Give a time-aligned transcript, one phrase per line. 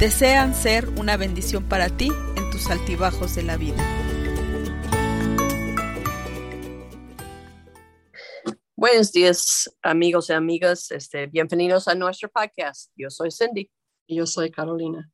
[0.00, 3.84] desean ser una bendición para ti en tus altibajos de la vida.
[8.74, 10.90] Buenos días, amigos y amigas.
[10.90, 12.90] Este, bienvenidos a nuestro podcast.
[12.96, 13.70] Yo soy Cindy.
[14.06, 15.12] Y yo soy Carolina.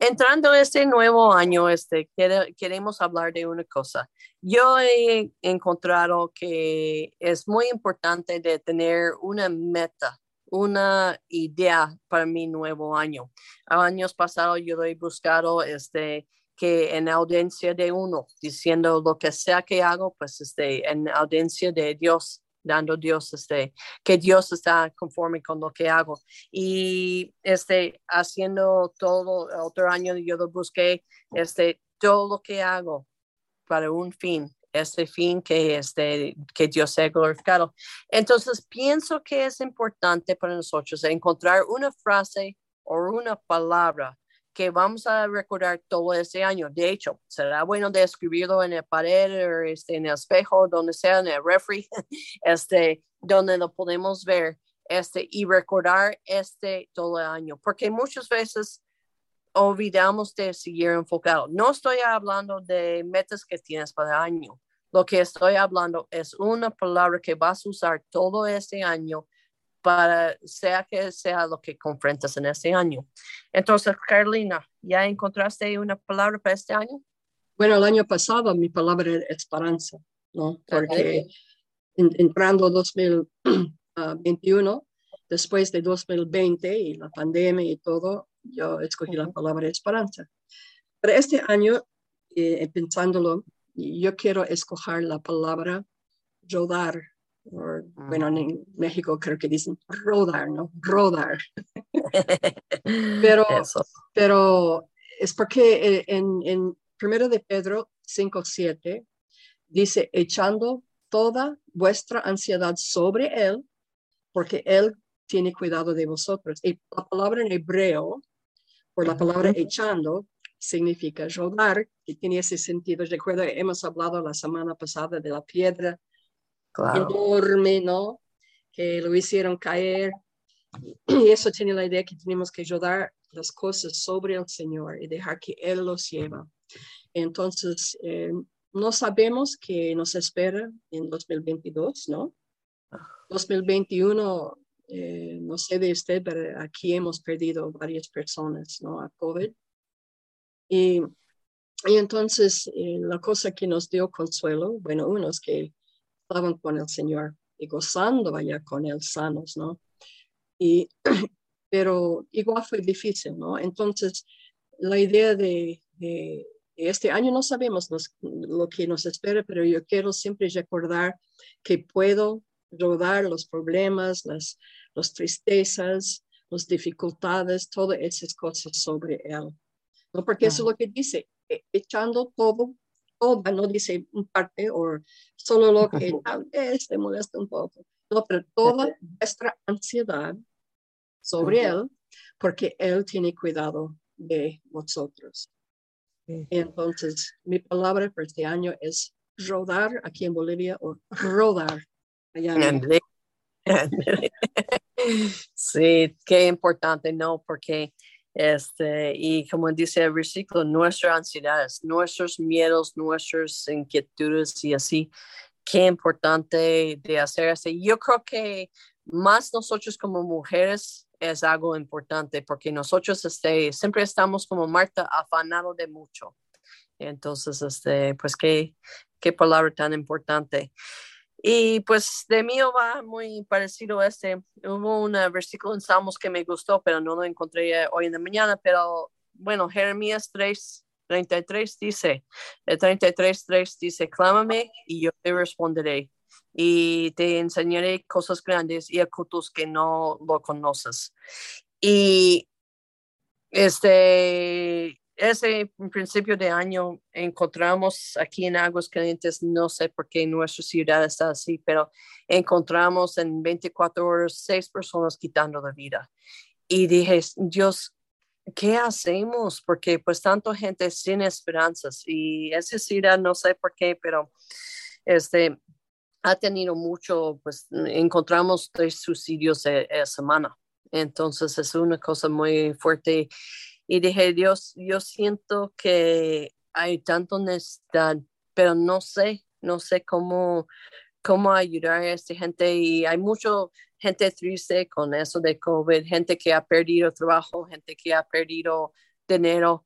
[0.00, 2.10] Entrando este nuevo año, este,
[2.56, 4.10] queremos hablar de una cosa.
[4.42, 10.19] Yo he encontrado que es muy importante de tener una meta
[10.50, 13.30] una idea para mi nuevo año.
[13.66, 16.26] Años pasados yo he buscado este,
[16.56, 21.72] que en audiencia de uno, diciendo lo que sea que hago, pues este, en audiencia
[21.72, 23.72] de Dios, dando Dios, este,
[24.04, 26.20] que Dios está conforme con lo que hago.
[26.50, 33.06] Y este, haciendo todo, otro año yo lo busqué, este, todo lo que hago
[33.66, 37.74] para un fin, este fin que, este, que Dios sea glorificado.
[38.08, 44.16] Entonces, pienso que es importante para nosotros encontrar una frase o una palabra
[44.52, 46.68] que vamos a recordar todo este año.
[46.70, 51.20] De hecho, será bueno de en el pared o este, en el espejo, donde sea,
[51.20, 51.88] en el refri,
[52.42, 57.56] este, donde lo podemos ver este, y recordar este todo el año.
[57.58, 58.82] Porque muchas veces
[59.52, 61.48] olvidamos de seguir enfocado.
[61.48, 64.60] No estoy hablando de metas que tienes para el año.
[64.92, 69.26] Lo que estoy hablando es una palabra que vas a usar todo este año
[69.82, 73.06] para sea que sea lo que confrontas en este año.
[73.52, 77.02] Entonces, Carolina, ¿ya encontraste una palabra para este año?
[77.56, 79.96] Bueno, el año pasado mi palabra era esperanza,
[80.32, 80.60] ¿no?
[80.66, 81.26] Porque
[81.94, 84.86] entrando 2021,
[85.28, 90.28] después de 2020 y la pandemia y todo, yo escogí la palabra esperanza.
[91.00, 91.82] Pero este año,
[92.34, 95.84] eh, pensándolo, yo quiero escoger la palabra
[96.48, 97.00] rodar.
[97.44, 100.70] bueno, en México creo que dicen rodar, ¿no?
[100.80, 101.38] Rodar.
[103.22, 103.46] pero,
[104.12, 109.06] pero es porque eh, en, en primero de Pedro 5, 7
[109.68, 113.64] dice, echando toda vuestra ansiedad sobre Él,
[114.32, 114.94] porque Él
[115.26, 116.60] tiene cuidado de vosotros.
[116.62, 118.20] Y la palabra en hebreo,
[119.00, 120.26] por la palabra echando,
[120.58, 123.06] significa rodar, que tiene ese sentido.
[123.06, 125.98] Recuerdo, hemos hablado la semana pasada de la piedra
[126.94, 128.20] enorme, ¿no?
[128.70, 130.12] Que lo hicieron caer.
[131.08, 135.06] Y eso tiene la idea que tenemos que rodar las cosas sobre el Señor y
[135.06, 136.46] dejar que Él los lleva.
[137.14, 138.30] Entonces, eh,
[138.74, 142.34] no sabemos qué nos espera en 2022, ¿no?
[143.30, 144.58] 2021,
[144.92, 149.00] eh, no sé de usted, pero aquí hemos perdido varias personas, ¿no?
[149.00, 149.50] A COVID.
[150.68, 151.00] Y,
[151.86, 155.72] y entonces eh, la cosa que nos dio consuelo, bueno, unos que
[156.22, 159.80] estaban con el Señor y gozando allá con Él sanos, ¿no?
[160.58, 160.88] Y,
[161.70, 163.58] pero igual fue difícil, ¿no?
[163.58, 164.26] Entonces,
[164.78, 166.46] la idea de, de
[166.76, 167.88] este año no sabemos
[168.22, 171.16] lo que nos espera, pero yo quiero siempre recordar
[171.62, 174.58] que puedo rodar los problemas, las,
[174.94, 179.50] las tristezas, las dificultades, todas esas cosas sobre Él.
[180.12, 180.24] ¿no?
[180.24, 182.74] Porque eso es lo que dice, e, echando todo,
[183.18, 184.98] toda, no dice un parte o
[185.36, 190.34] solo lo que tal vez te molesta un poco, no, pero toda nuestra ansiedad
[191.20, 191.90] sobre Él,
[192.38, 195.50] porque Él tiene cuidado de vosotros.
[196.26, 201.84] Entonces, mi palabra para este año es rodar aquí en Bolivia o rodar
[202.34, 202.88] allá en
[205.54, 207.42] Sí, qué importante, ¿no?
[207.46, 207.92] Porque
[208.34, 215.10] este, y como dice el versículo, nuestras ansiedades, nuestros miedos, nuestras inquietudes y así,
[215.64, 217.82] qué importante de hacer así.
[217.82, 218.70] Yo creo que
[219.04, 225.76] más nosotros como mujeres es algo importante porque nosotros este, siempre estamos como Marta afanados
[225.76, 226.36] de mucho.
[226.98, 228.74] Entonces, este, pues qué,
[229.18, 230.72] qué palabra tan importante.
[231.42, 234.42] Y pues de mí va muy parecido a este.
[234.62, 238.18] Hubo un versículo en Salmos que me gustó, pero no lo encontré hoy en la
[238.18, 238.56] mañana.
[238.56, 242.24] Pero bueno, Jeremías 3, 33 dice,
[242.66, 246.10] el 33, 3 dice, clámame y yo te responderé
[246.52, 251.14] y te enseñaré cosas grandes y ocultos que no lo conoces.
[251.80, 252.48] Y
[253.50, 260.62] este, ese principio de año encontramos aquí en Aguas Calientes, no sé por qué nuestra
[260.62, 261.90] ciudad está así, pero
[262.26, 266.10] encontramos en 24 horas seis personas quitando la vida.
[266.66, 267.94] Y dije, Dios,
[268.54, 269.60] ¿qué hacemos?
[269.60, 274.32] Porque pues tanta gente sin esperanzas y esa ciudad no sé por qué, pero
[275.04, 275.58] este
[276.22, 280.56] ha tenido mucho, pues encontramos tres suicidios esa semana.
[280.92, 283.28] Entonces es una cosa muy fuerte.
[283.92, 288.18] Y dije, Dios, yo siento que hay tanta necesidad,
[288.54, 290.68] pero no sé, no sé cómo,
[291.22, 292.72] cómo ayudar a esta gente.
[292.76, 293.50] Y hay mucha
[293.98, 298.92] gente triste con eso de COVID, gente que ha perdido trabajo, gente que ha perdido
[299.26, 299.84] dinero.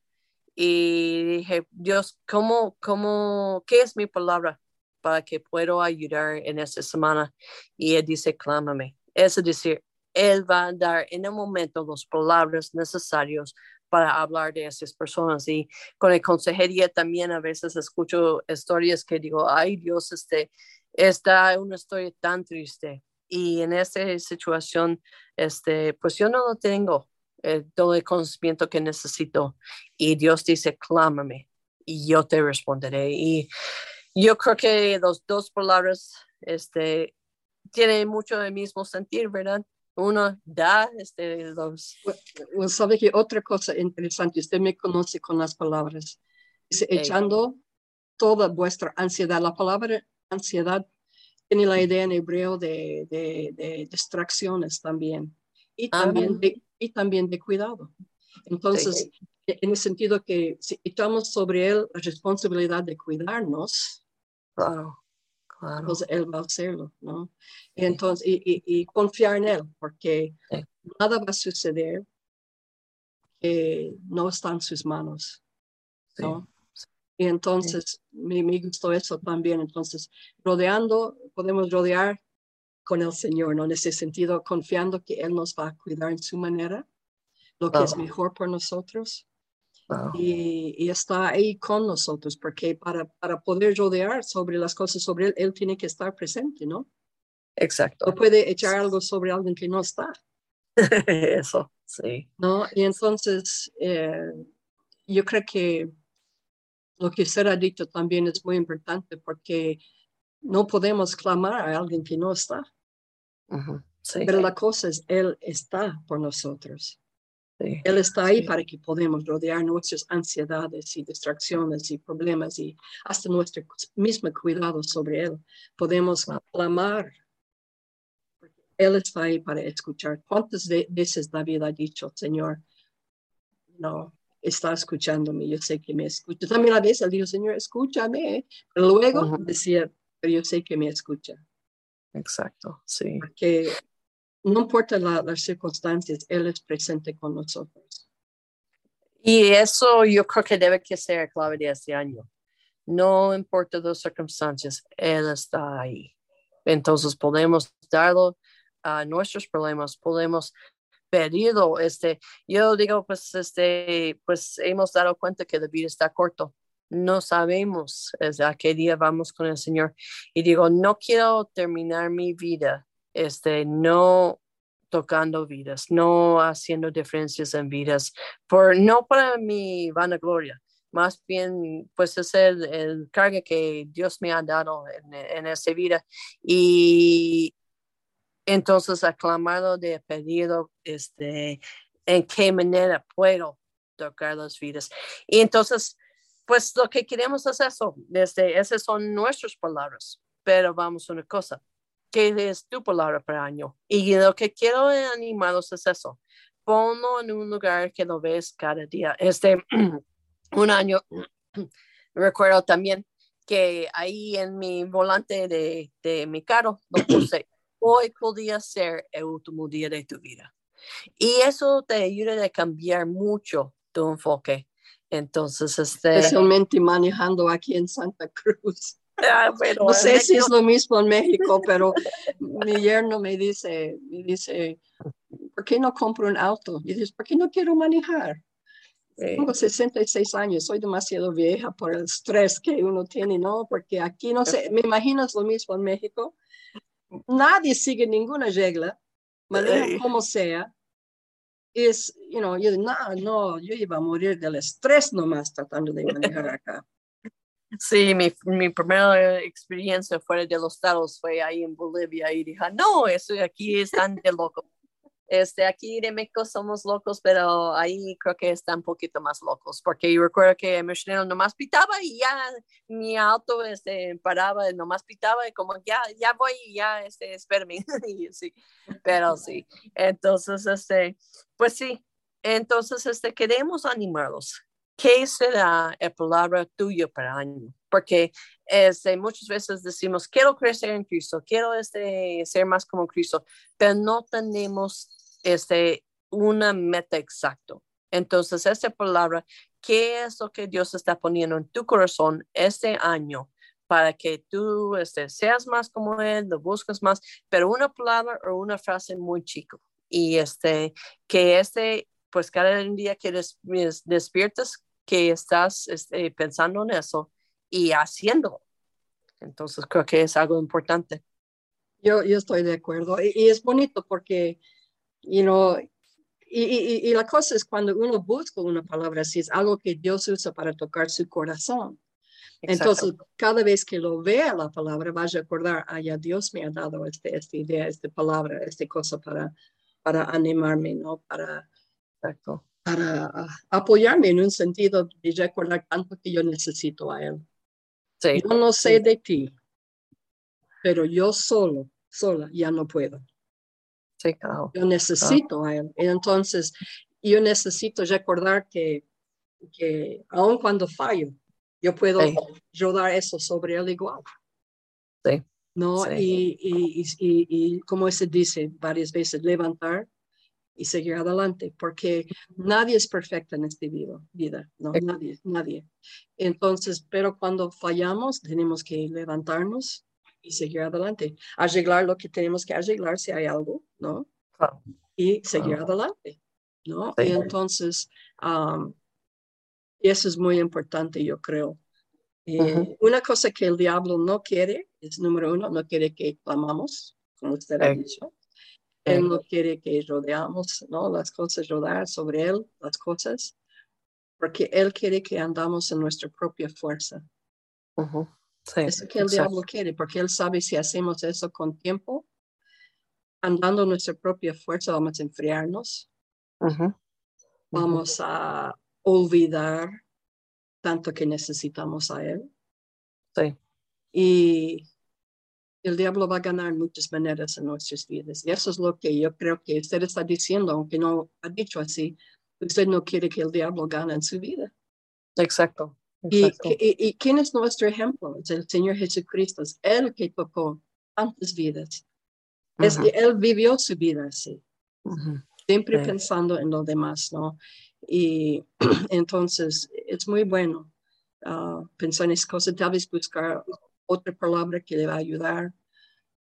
[0.55, 4.61] Y dije, Dios, ¿cómo, cómo, qué es mi palabra
[5.01, 7.33] para que puedo ayudar en esta semana?
[7.79, 8.99] Y él dice, clámame.
[9.15, 13.55] Es decir, él va a dar en el momento las palabras necesarias
[13.95, 15.47] para hablar de esas personas.
[15.47, 15.69] Y
[15.99, 20.51] con la consejería también a veces escucho historias que digo, ay Dios, este,
[20.93, 23.05] esta es una historia tan triste.
[23.29, 25.01] Y en esta situación,
[25.37, 27.09] este, pues yo no lo tengo
[27.45, 29.55] eh, todo el conocimiento que necesito.
[29.97, 31.49] Y Dios dice, clámame
[31.87, 33.13] y yo te responderé.
[33.13, 33.49] Y
[34.13, 37.15] yo creo que las dos palabras este,
[37.71, 39.63] tienen mucho el mismo sentir, ¿verdad?
[39.97, 41.97] Uno da este, los...
[42.55, 46.21] Bueno, sabe que otra cosa interesante, usted me conoce con las palabras,
[46.69, 47.57] dice, echando
[48.17, 49.41] toda vuestra ansiedad.
[49.41, 50.87] La palabra ansiedad
[51.49, 55.37] tiene la idea en hebreo de, de, distracciones también
[55.77, 56.03] y ah.
[56.05, 57.93] también, de, y también de cuidado.
[58.47, 59.11] Entonces,
[59.47, 64.05] en el sentido que si echamos sobre él la responsabilidad de cuidarnos,
[65.59, 65.81] claro.
[65.81, 67.31] Entonces él va a hacerlo, ¿no?
[67.75, 70.35] Entonces, y, y, confiar en él, porque
[70.99, 72.07] nada va a suceder
[73.41, 75.43] que no está en sus manos,
[76.19, 76.49] ¿no?
[77.17, 79.61] Y entonces me, me, gustó eso también.
[79.61, 80.11] Entonces,
[80.43, 82.21] rodeando, podemos rodear
[82.83, 83.65] con el Señor, ¿no?
[83.65, 86.87] En ese sentido, confiando que Él nos va a cuidar en su manera,
[87.61, 89.27] lo que es mejor por nosotros
[90.15, 95.35] y, está ahí con nosotros, porque para, para poder rodear sobre las cosas sobre él,
[95.37, 96.89] él tiene que estar presente, ¿no?
[97.57, 98.07] Exacto.
[98.07, 100.13] No puede echar algo sobre alguien que no está.
[101.07, 102.29] Eso, sí.
[102.39, 102.67] ¿No?
[102.75, 104.33] Y entonces, eh,
[105.07, 105.91] yo creo que
[106.99, 109.79] lo que usted ha dicho también es muy importante porque
[110.41, 112.63] no podemos clamar a alguien que no está.
[114.15, 117.01] Pero la cosa es, Él está por nosotros.
[117.59, 123.29] Él está ahí para que podamos rodear nuestras ansiedades y distracciones y problemas y hasta
[123.29, 123.65] nuestro
[123.95, 125.39] mismo cuidado sobre Él.
[125.77, 127.13] Podemos clamar.
[128.77, 130.23] Él está ahí para escuchar.
[130.27, 132.61] ¿Cuántas veces David ha dicho, Señor,
[133.79, 134.13] no,
[134.45, 136.47] está escuchándome, yo sé que me escucha.
[136.47, 138.47] También a veces él dijo, Señor, escúchame.
[138.75, 139.91] Pero luego decía,
[140.21, 141.35] pero yo sé que me escucha.
[142.13, 143.19] Exacto, sí.
[143.19, 143.71] Porque
[144.45, 148.09] no importa las circunstancias, Él es presente con nosotros.
[149.23, 152.29] Y eso yo creo que debe que ser clave de este año.
[152.85, 156.15] No importa las circunstancias, Él está ahí.
[156.67, 158.37] Entonces podemos darlo
[158.83, 160.53] a nuestros problemas, podemos
[161.09, 161.79] pedirlo.
[161.79, 166.55] Este, yo digo, pues, este, pues hemos dado cuenta que la vida está corto.
[166.91, 169.95] No sabemos a qué día vamos con el Señor.
[170.35, 174.41] Y digo, no quiero terminar mi vida este, no
[174.91, 178.13] tocando vidas, no haciendo diferencias en vidas,
[178.47, 180.61] por, no para mi vanagloria,
[180.93, 185.13] más bien pues es el, el carga que Dios me ha dado en,
[185.47, 186.05] en vida
[186.43, 187.55] y
[188.47, 191.61] entonces aclamado de pedido este,
[192.07, 193.59] en qué manera puedo
[193.97, 194.91] tocar las vidas.
[195.27, 195.97] Y entonces,
[196.45, 201.25] pues lo que queremos es eso, desde, esas son nuestras palabras, pero vamos a una
[201.25, 201.61] cosa,
[202.15, 203.77] ¿Qué es tu palabra para año?
[203.89, 206.21] Y lo que quiero animaros es eso.
[206.63, 209.17] Ponlo en un lugar que lo ves cada día.
[209.19, 209.57] Este,
[210.53, 211.01] un año,
[212.15, 213.05] recuerdo también
[213.45, 217.49] que ahí en mi volante de, de mi carro lo puse,
[217.81, 220.55] hoy podría ser el último día de tu vida.
[221.19, 224.69] Y eso te ayuda a cambiar mucho tu enfoque.
[225.11, 226.19] Entonces, este...
[226.19, 229.01] Especialmente manejando aquí en Santa Cruz.
[229.17, 231.95] Ah, no sé si es lo mismo en México, pero
[232.41, 234.81] mi yerno me dice, me dice,
[235.55, 236.81] ¿por qué no compro un auto?
[236.85, 238.43] Y dice, ¿por qué no quiero manejar?
[239.17, 243.67] Tengo 66 años, soy demasiado vieja por el estrés que uno tiene, ¿no?
[243.71, 246.35] Porque aquí no sé, me imagino es lo mismo en México.
[247.29, 248.99] Nadie sigue ninguna regla,
[249.49, 250.75] maneja como sea.
[251.75, 256.05] es, you know, yo, no, no, yo iba a morir del estrés nomás tratando de
[256.05, 256.87] manejar acá.
[257.79, 262.65] Sí, mi, mi primera experiencia fuera de los estados fue ahí en Bolivia y dije,
[262.75, 264.65] no, eso aquí están de loco.
[265.27, 269.81] Este, aquí de México somos locos, pero ahí creo que están un poquito más locos,
[269.83, 272.53] porque yo recuerdo que el no nomás pitaba y ya
[272.89, 277.85] mi auto este, paraba, nomás pitaba y como ya, ya voy, ya, este, espérame.
[278.33, 278.55] sí,
[279.03, 281.17] pero sí, entonces, este,
[281.57, 282.05] pues sí,
[282.43, 284.63] entonces, este, queremos animarlos.
[284.97, 287.73] ¿Qué será la palabra tuya para año?
[287.89, 288.33] Porque
[288.67, 293.45] este, muchas veces decimos, quiero crecer en Cristo, quiero este, ser más como Cristo,
[293.77, 297.75] pero no tenemos este, una meta exacta.
[298.11, 299.45] Entonces, esta palabra,
[299.81, 303.51] ¿qué es lo que Dios está poniendo en tu corazón este año
[303.89, 308.55] para que tú este, seas más como Él, lo busques más, pero una palabra o
[308.55, 309.81] una frase muy chico?
[310.09, 310.95] Y este,
[311.27, 313.31] que este, pues cada día que
[314.05, 317.31] despiertas, que estás este, pensando en eso
[317.71, 318.61] y haciendo.
[319.39, 321.23] Entonces, creo que es algo importante.
[322.03, 323.19] Yo, yo estoy de acuerdo.
[323.23, 324.59] y es bonito porque
[325.23, 325.79] you know,
[326.51, 330.27] y, y, la cosa es cuando uno busca una palabra así, es algo que Dios
[330.27, 332.01] usa para tocar su corazón.
[332.63, 336.65] Entonces, cada vez que lo vea la palabra, vaya a recordar, ah, ya Dios me
[336.65, 339.55] ha dado este, esta idea, esta palabra, esta cosa para,
[340.03, 341.19] para animarme, ¿no?
[341.29, 341.69] Para,
[342.83, 347.41] para ah, apoyarme en un sentido de recordar tanto que yo necesito a Él.
[348.21, 348.43] Sí.
[348.43, 349.55] Yo no sé de ti,
[350.83, 353.23] pero yo solo, sola, ya no puedo.
[354.73, 355.93] Yo necesito a Él.
[355.97, 356.73] Entonces,
[357.23, 359.05] yo necesito recordar que,
[359.73, 361.33] que aun cuando fallo,
[361.83, 362.21] yo puedo
[362.79, 364.21] rodar eso sobre Él igual.
[365.25, 365.43] Sí.
[365.75, 366.11] ¿No?
[366.13, 370.09] Y, y, y, y, como se dice varias veces, levantar
[370.77, 372.27] y seguir adelante, porque
[372.57, 374.93] nadie es perfecto en esta vida, vida ¿no?
[374.93, 375.85] Nadie, nadie.
[376.37, 380.05] Entonces, pero cuando fallamos, tenemos que levantarnos
[380.43, 384.29] y seguir adelante, arreglar lo que tenemos que arreglar si hay algo, ¿no?
[385.17, 386.41] Y seguir adelante,
[386.85, 387.15] ¿no?
[387.19, 388.11] Y entonces,
[390.01, 391.79] eso es muy importante, yo creo.
[392.47, 397.17] Eh, una cosa que el diablo no quiere es, número uno, no quiere que clamamos,
[397.41, 398.34] como usted ha dicho.
[399.05, 401.11] Él no quiere que rodeamos, ¿no?
[401.11, 403.57] Las cosas, rodar sobre él, las cosas,
[404.39, 407.23] porque él quiere que andamos en nuestra propia fuerza.
[408.67, 412.27] Sí, eso que el diablo quiere, porque él sabe si hacemos eso con tiempo,
[413.43, 416.11] andando nuestra propia fuerza, vamos a enfriarnos,
[417.71, 419.91] vamos a olvidar
[420.81, 422.51] tanto que necesitamos a él.
[423.35, 423.55] Sí.
[424.13, 424.87] Y
[425.85, 428.45] el diablo va a ganar muchas maneras en nuestras vidas.
[428.45, 431.79] Y eso es lo que yo creo que usted está diciendo, aunque no ha dicho
[431.79, 432.17] así.
[432.59, 434.73] Usted no quiere que el diablo gane en su vida.
[435.37, 435.97] Exacto.
[436.31, 438.37] Y, quién es nuestro ejemplo?
[438.43, 440.81] Es el Señor Jesucristo, es Él que tocó
[441.15, 442.07] tantas vidas.
[442.79, 444.61] Es que Él vivió su vida así,
[445.67, 447.59] siempre pensando en lo demás, ¿no?
[448.09, 448.65] Y
[449.11, 450.91] entonces es muy bueno
[451.45, 453.63] uh, pensar en esas cosas, tal vez buscar
[454.07, 455.73] otra palabra que le va a ayudar,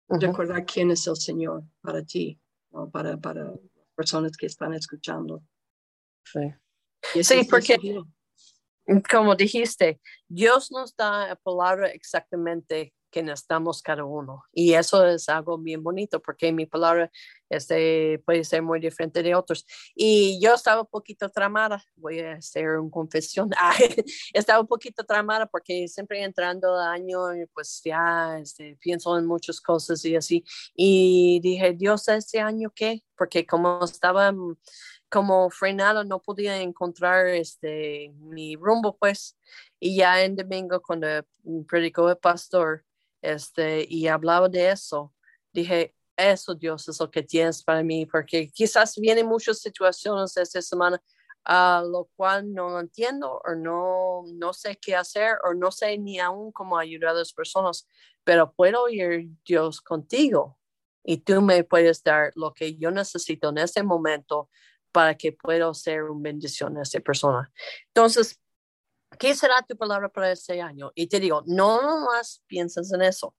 [0.07, 2.39] recordar quién es el Señor para ti,
[2.71, 2.89] ¿no?
[2.89, 3.59] para, para las
[3.95, 5.43] personas que están escuchando.
[6.23, 7.77] Sí, sí porque
[9.09, 14.43] como dijiste, Dios nos da la palabra exactamente que necesitamos cada uno.
[14.51, 17.09] Y eso es algo bien bonito porque mi palabra
[17.49, 19.65] este, puede ser muy diferente de otros.
[19.95, 23.49] Y yo estaba un poquito tramada, voy a hacer una confesión,
[24.33, 27.19] estaba un poquito tramada porque siempre entrando el año,
[27.53, 30.43] pues ya este, pienso en muchas cosas y así.
[30.75, 33.03] Y dije, Dios, ¿este año qué?
[33.17, 34.33] Porque como estaba
[35.15, 39.37] como frenado, no podía encontrar este, mi rumbo, pues.
[39.79, 41.07] Y ya en domingo, cuando
[41.69, 42.83] predicó el pastor
[43.21, 45.13] este, y hablaba de eso,
[45.53, 50.61] dije, eso Dios es lo que tienes para mí, porque quizás vienen muchas situaciones esta
[50.61, 51.01] semana
[51.45, 56.19] a lo cual no entiendo o no, no sé qué hacer o no sé ni
[56.19, 57.87] aún cómo ayudar a las personas,
[58.25, 60.57] pero puedo ir Dios contigo
[61.05, 64.49] y tú me puedes dar lo que yo necesito en este momento
[64.95, 67.51] para que pueda ser una bendición a esa persona.
[67.87, 68.39] Entonces,
[69.19, 70.93] ¿qué será tu palabra para este año?
[70.95, 73.35] Y te digo, no más piensas en eso.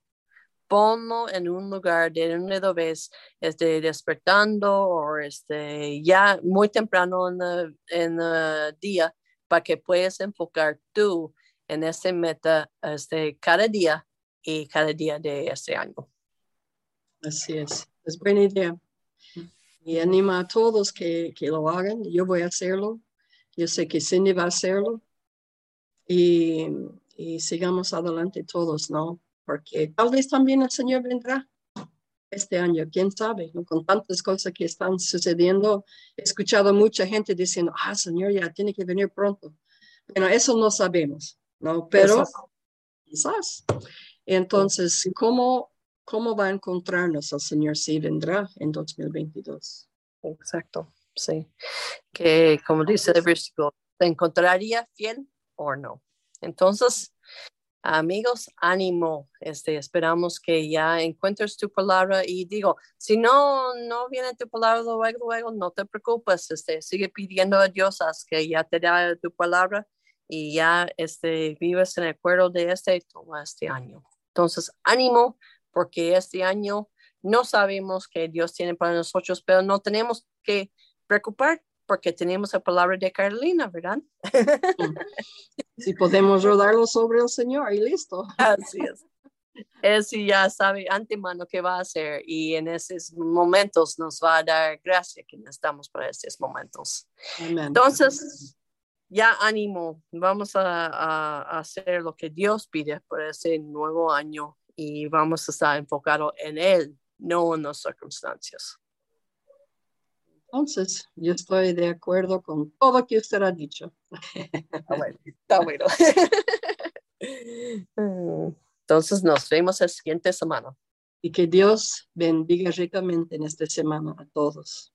[0.69, 3.11] Ponlo en un lugar de donde lo ves
[3.41, 9.15] este, despertando o este, ya muy temprano en el, en el día
[9.49, 11.35] para que puedas enfocar tú
[11.69, 14.07] en ese meta este, cada día
[14.43, 16.07] y cada día de este año.
[17.23, 18.77] Así es, es buena idea.
[19.87, 22.03] Y anima a todos que, que lo hagan.
[22.03, 23.01] Yo voy a hacerlo.
[23.57, 25.01] Yo sé que Cindy va a hacerlo.
[26.09, 26.67] Y,
[27.17, 29.21] y sigamos adelante todos, ¿no?
[29.45, 31.49] Porque tal vez también el Señor vendrá
[32.33, 33.65] este año, quién sabe, ¿no?
[33.65, 35.85] con tantas cosas que están sucediendo.
[36.17, 39.55] He escuchado mucha gente diciendo, ah, Señor, ya tiene que venir pronto.
[40.09, 41.89] Bueno, eso no sabemos, ¿no?
[41.89, 42.25] Pero
[43.05, 43.65] quizás.
[44.25, 45.71] Entonces, ¿cómo,
[46.07, 49.91] ¿cómo va a encontrarnos el Señor si vendrá en 2022?
[50.23, 51.47] Exacto, sí.
[52.13, 56.03] Que como dice el versículo, ¿te encontraría fiel o no?
[56.41, 57.13] Entonces,
[57.83, 59.29] amigos, ánimo.
[59.41, 64.83] Este, esperamos que ya encuentres tu palabra y digo, si no, no viene tu palabra
[64.83, 66.51] luego, luego, no te preocupes.
[66.53, 67.99] Este, sigue pidiendo a Dios
[68.29, 69.87] que ya te dé tu palabra
[70.29, 74.05] y ya este, vives en el acuerdo de este todo este año.
[74.29, 75.39] Entonces, ánimo,
[75.77, 76.89] porque este año
[77.21, 80.73] no sabemos que Dios tiene para nosotros, pero no tenemos que
[81.07, 83.99] preocupar porque tenemos la palabra de Carolina, ¿verdad?
[85.77, 88.27] Si podemos rodarlo sobre el Señor y listo.
[88.39, 89.05] Así es.
[89.83, 94.39] Él sí ya sabe antemano qué va a hacer y en esos momentos nos va
[94.39, 97.07] a dar gracia que necesitamos para esos momentos.
[97.39, 98.57] Entonces,
[99.11, 105.07] ya ánimo, vamos a, a, hacer lo que Dios pide para ese nuevo año y
[105.07, 108.79] vamos a estar enfocados en Él, no en las circunstancias.
[110.45, 113.93] Entonces, yo estoy de acuerdo con todo lo que usted ha dicho.
[115.25, 115.87] Está bueno.
[118.83, 120.77] Entonces, nos vemos la siguiente semana.
[121.21, 124.93] Y que Dios bendiga ricamente en esta semana a todos.